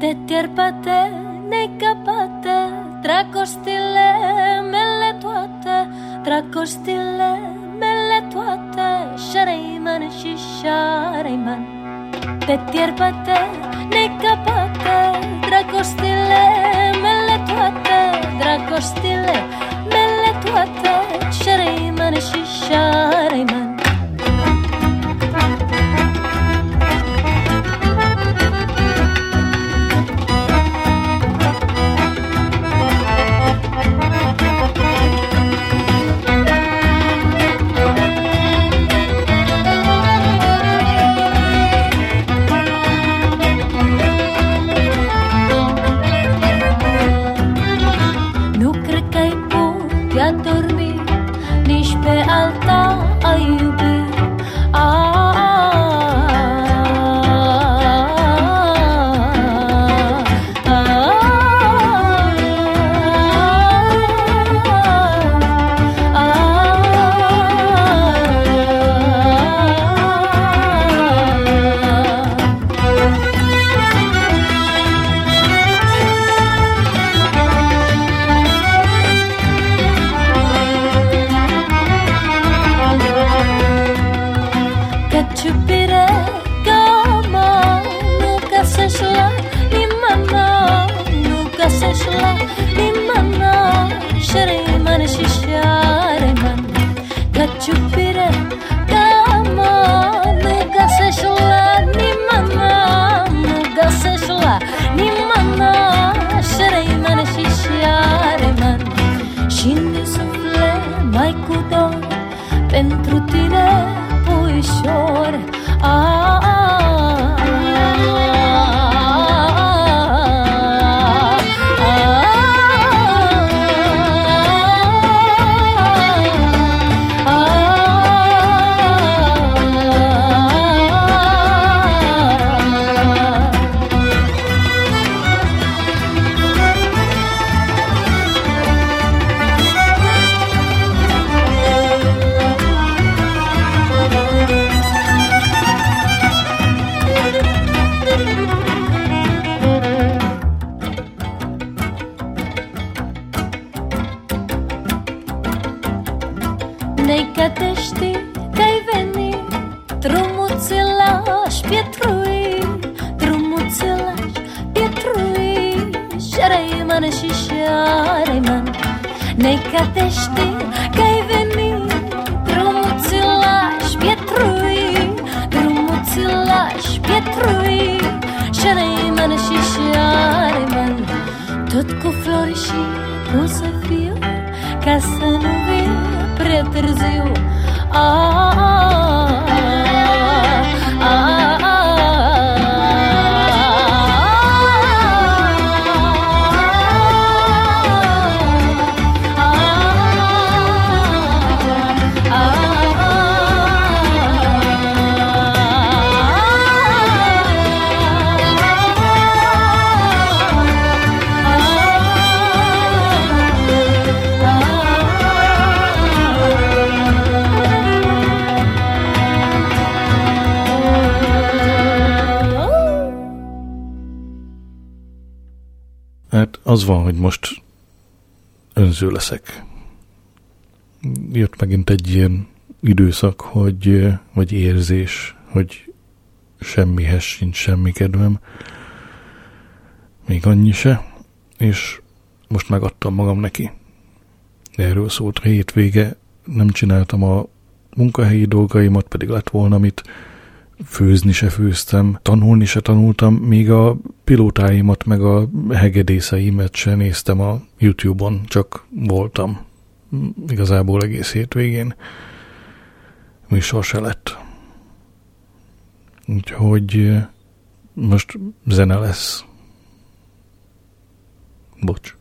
[0.00, 0.98] Tetierpate,
[1.48, 2.58] necapate,
[3.02, 4.08] dracostile
[4.70, 5.76] mele toate,
[6.22, 7.30] dracostile
[7.78, 8.88] mele toate,
[9.32, 11.66] șareiman și șareiman.
[12.46, 13.38] Tetierpate,
[13.90, 14.98] necapate,
[15.48, 16.42] dracostile
[17.02, 17.98] mele toate,
[18.38, 19.36] dracostile
[19.92, 20.92] mele toate,
[21.42, 23.59] șareiman și șareiman.
[97.58, 97.89] 就
[226.70, 227.62] az van, hogy most
[228.74, 229.64] önző leszek.
[231.32, 232.46] Jött megint egy ilyen
[232.80, 235.92] időszak, hogy, vagy érzés, hogy
[236.60, 238.40] semmihez sincs semmi kedvem,
[240.26, 241.12] még annyi se,
[241.58, 242.00] és
[242.48, 243.70] most megadtam magam neki.
[244.74, 247.46] Erről szólt a hétvége, nem csináltam a
[247.96, 250.02] munkahelyi dolgaimat, pedig lett volna mit,
[250.84, 257.60] főzni se főztem, tanulni se tanultam, még a pilótáimat meg a hegedészeimet se néztem a
[257.78, 259.68] YouTube-on, csak voltam
[260.48, 261.94] igazából egész hétvégén.
[263.48, 264.38] Műsor se lett.
[266.26, 267.16] Úgyhogy
[267.92, 269.44] most zene lesz.
[271.80, 272.19] Bocs.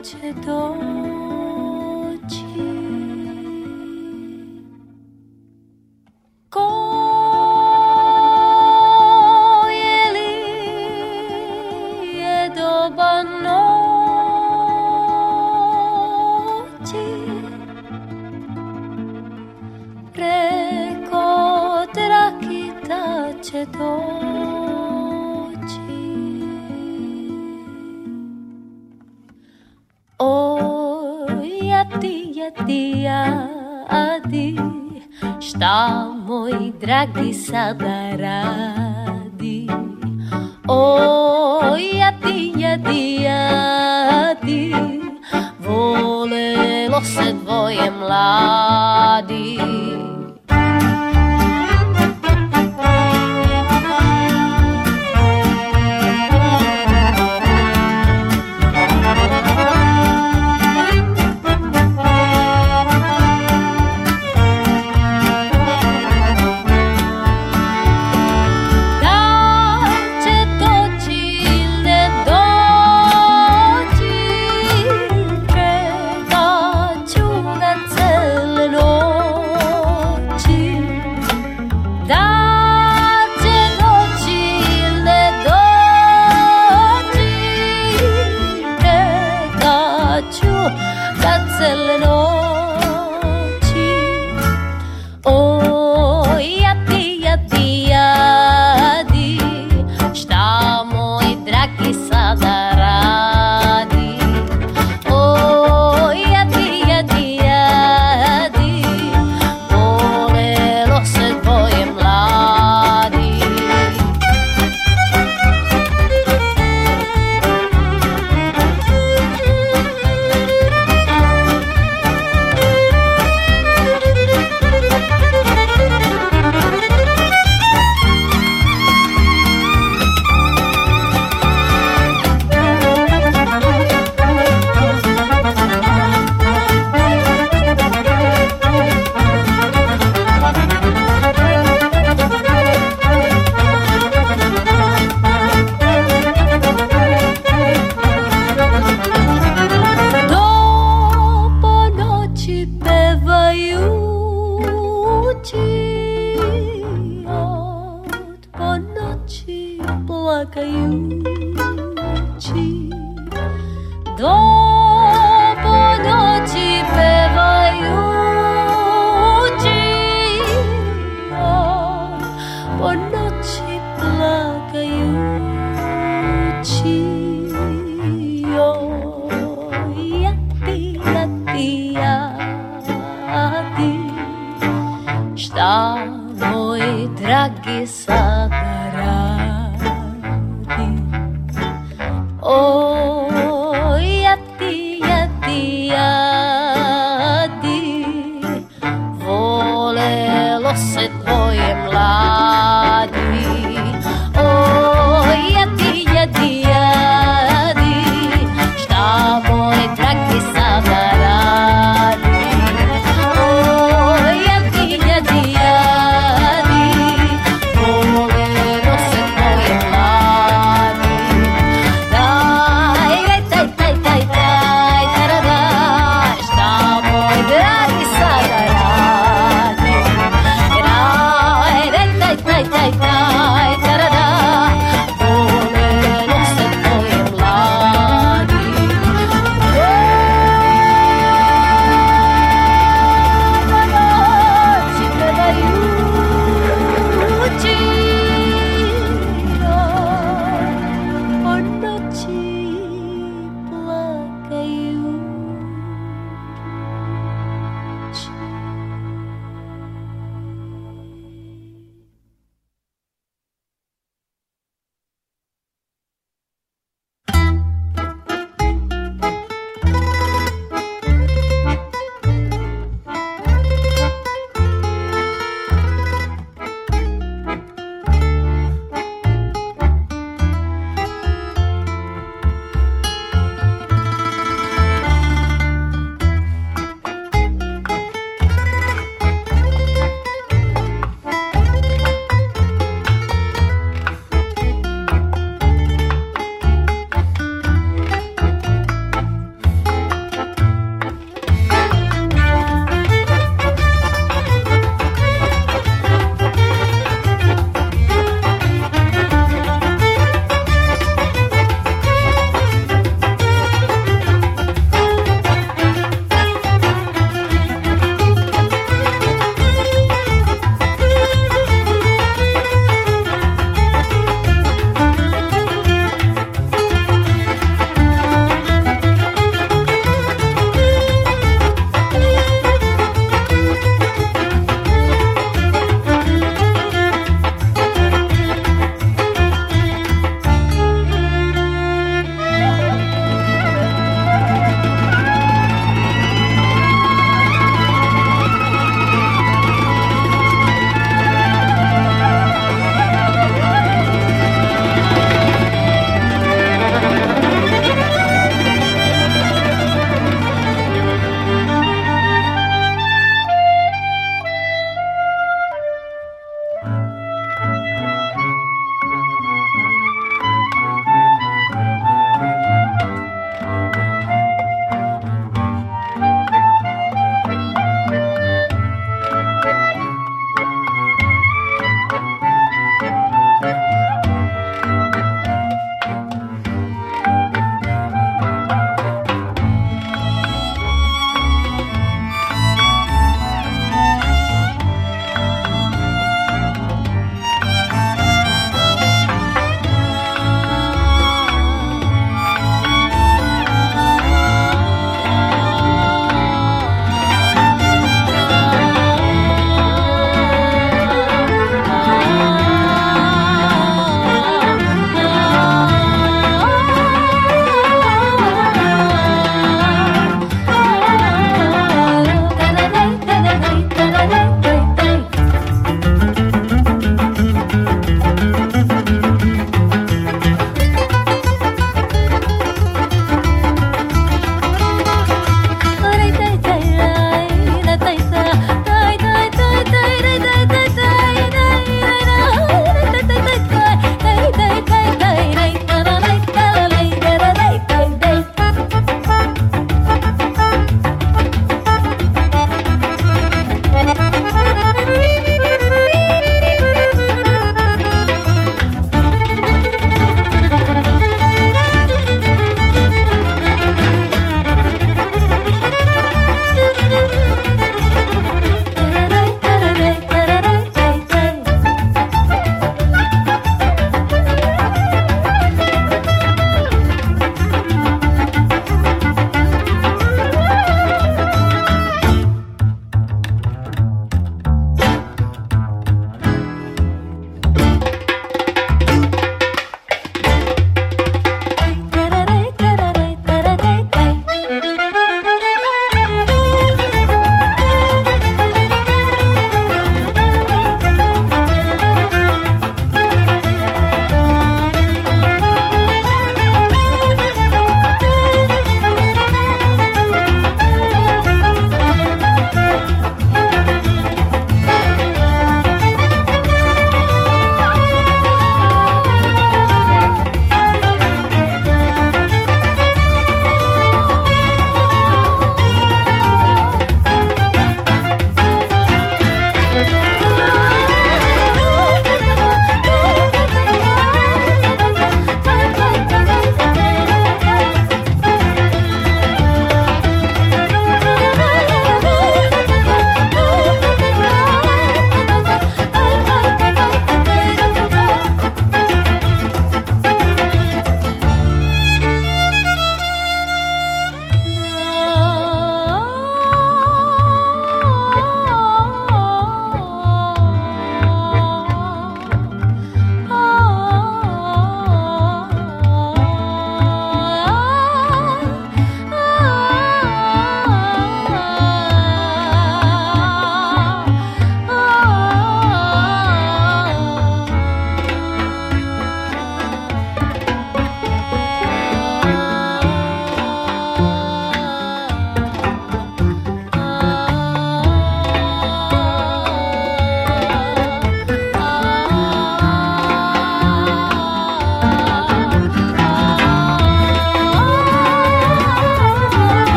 [0.00, 1.09] 一切都。
[200.20, 202.19] chtělo se tvoje mlá.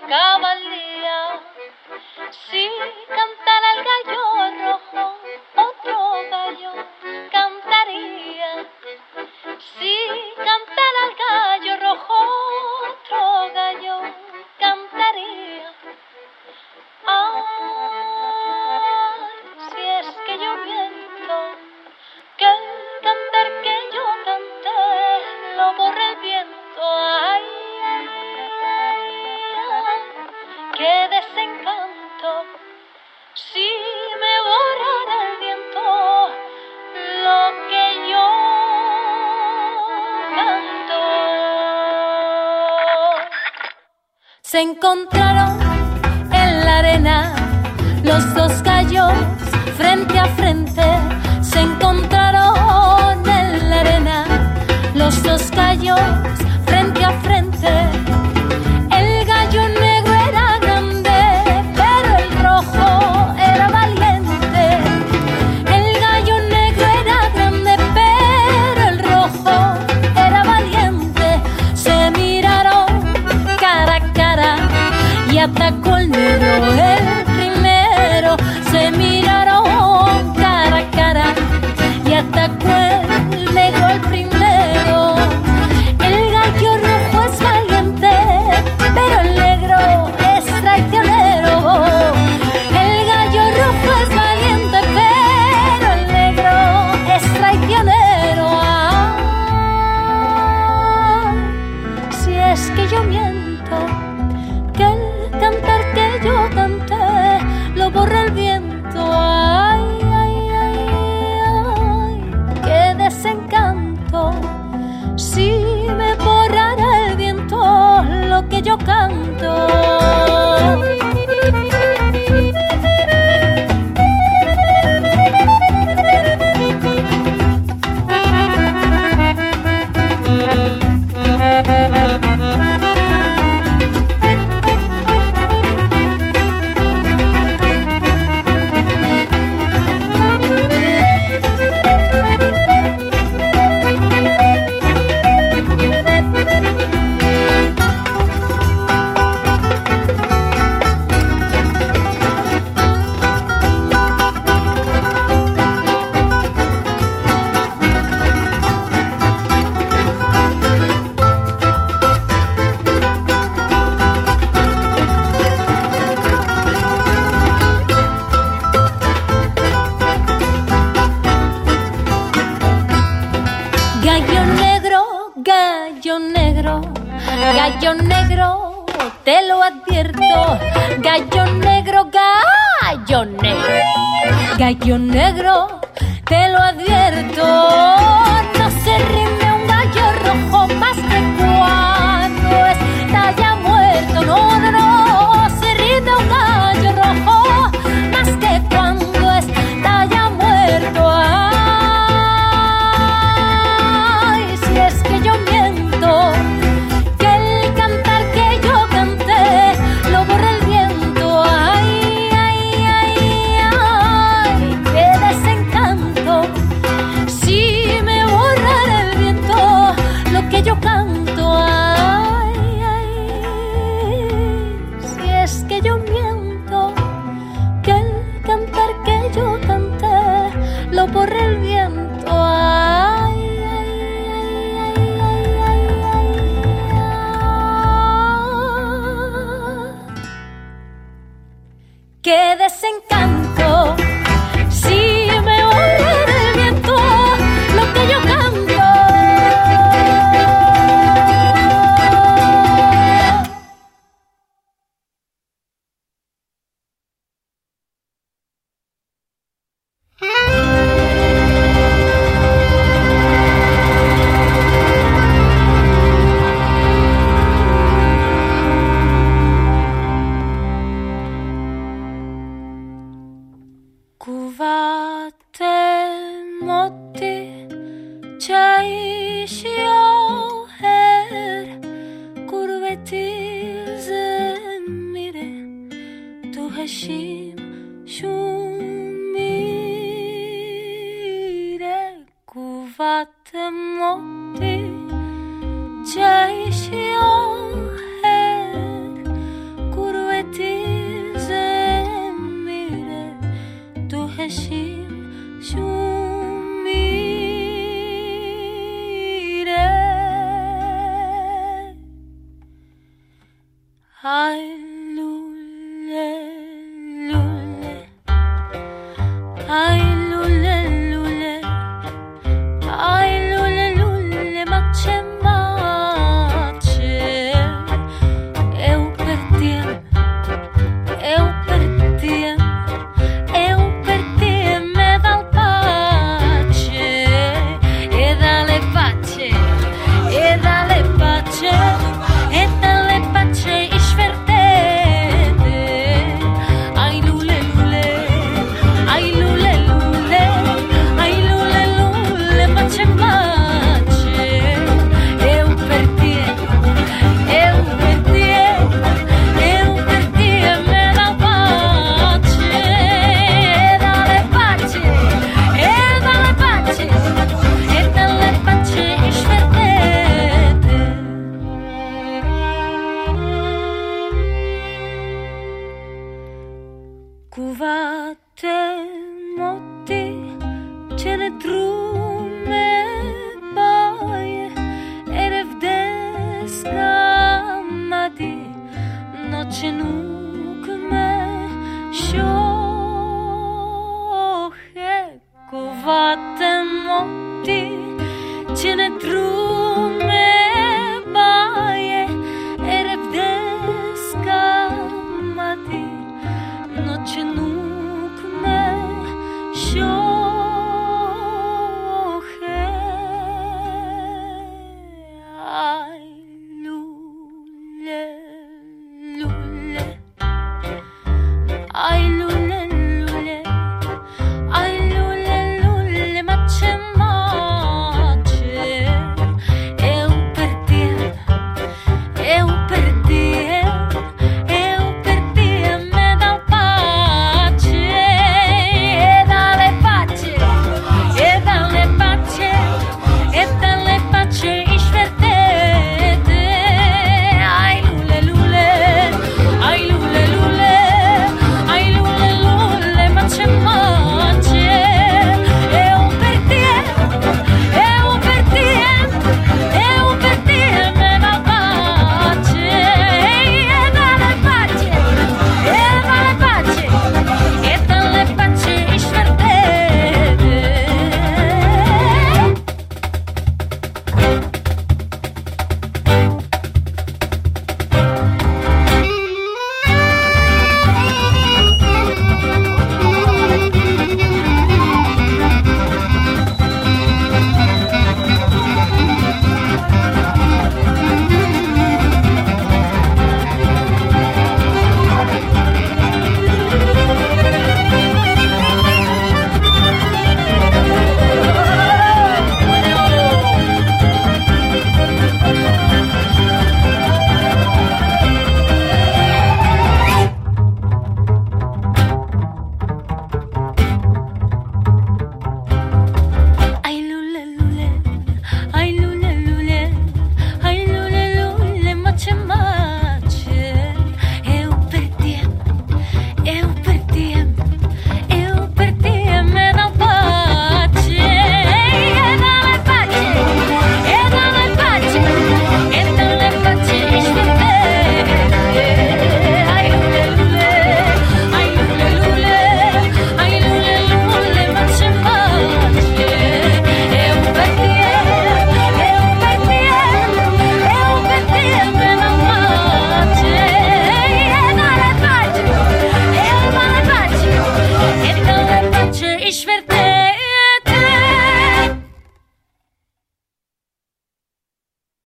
[0.00, 0.47] Se
[55.96, 56.17] 안녕.
[184.76, 185.77] cayó negro.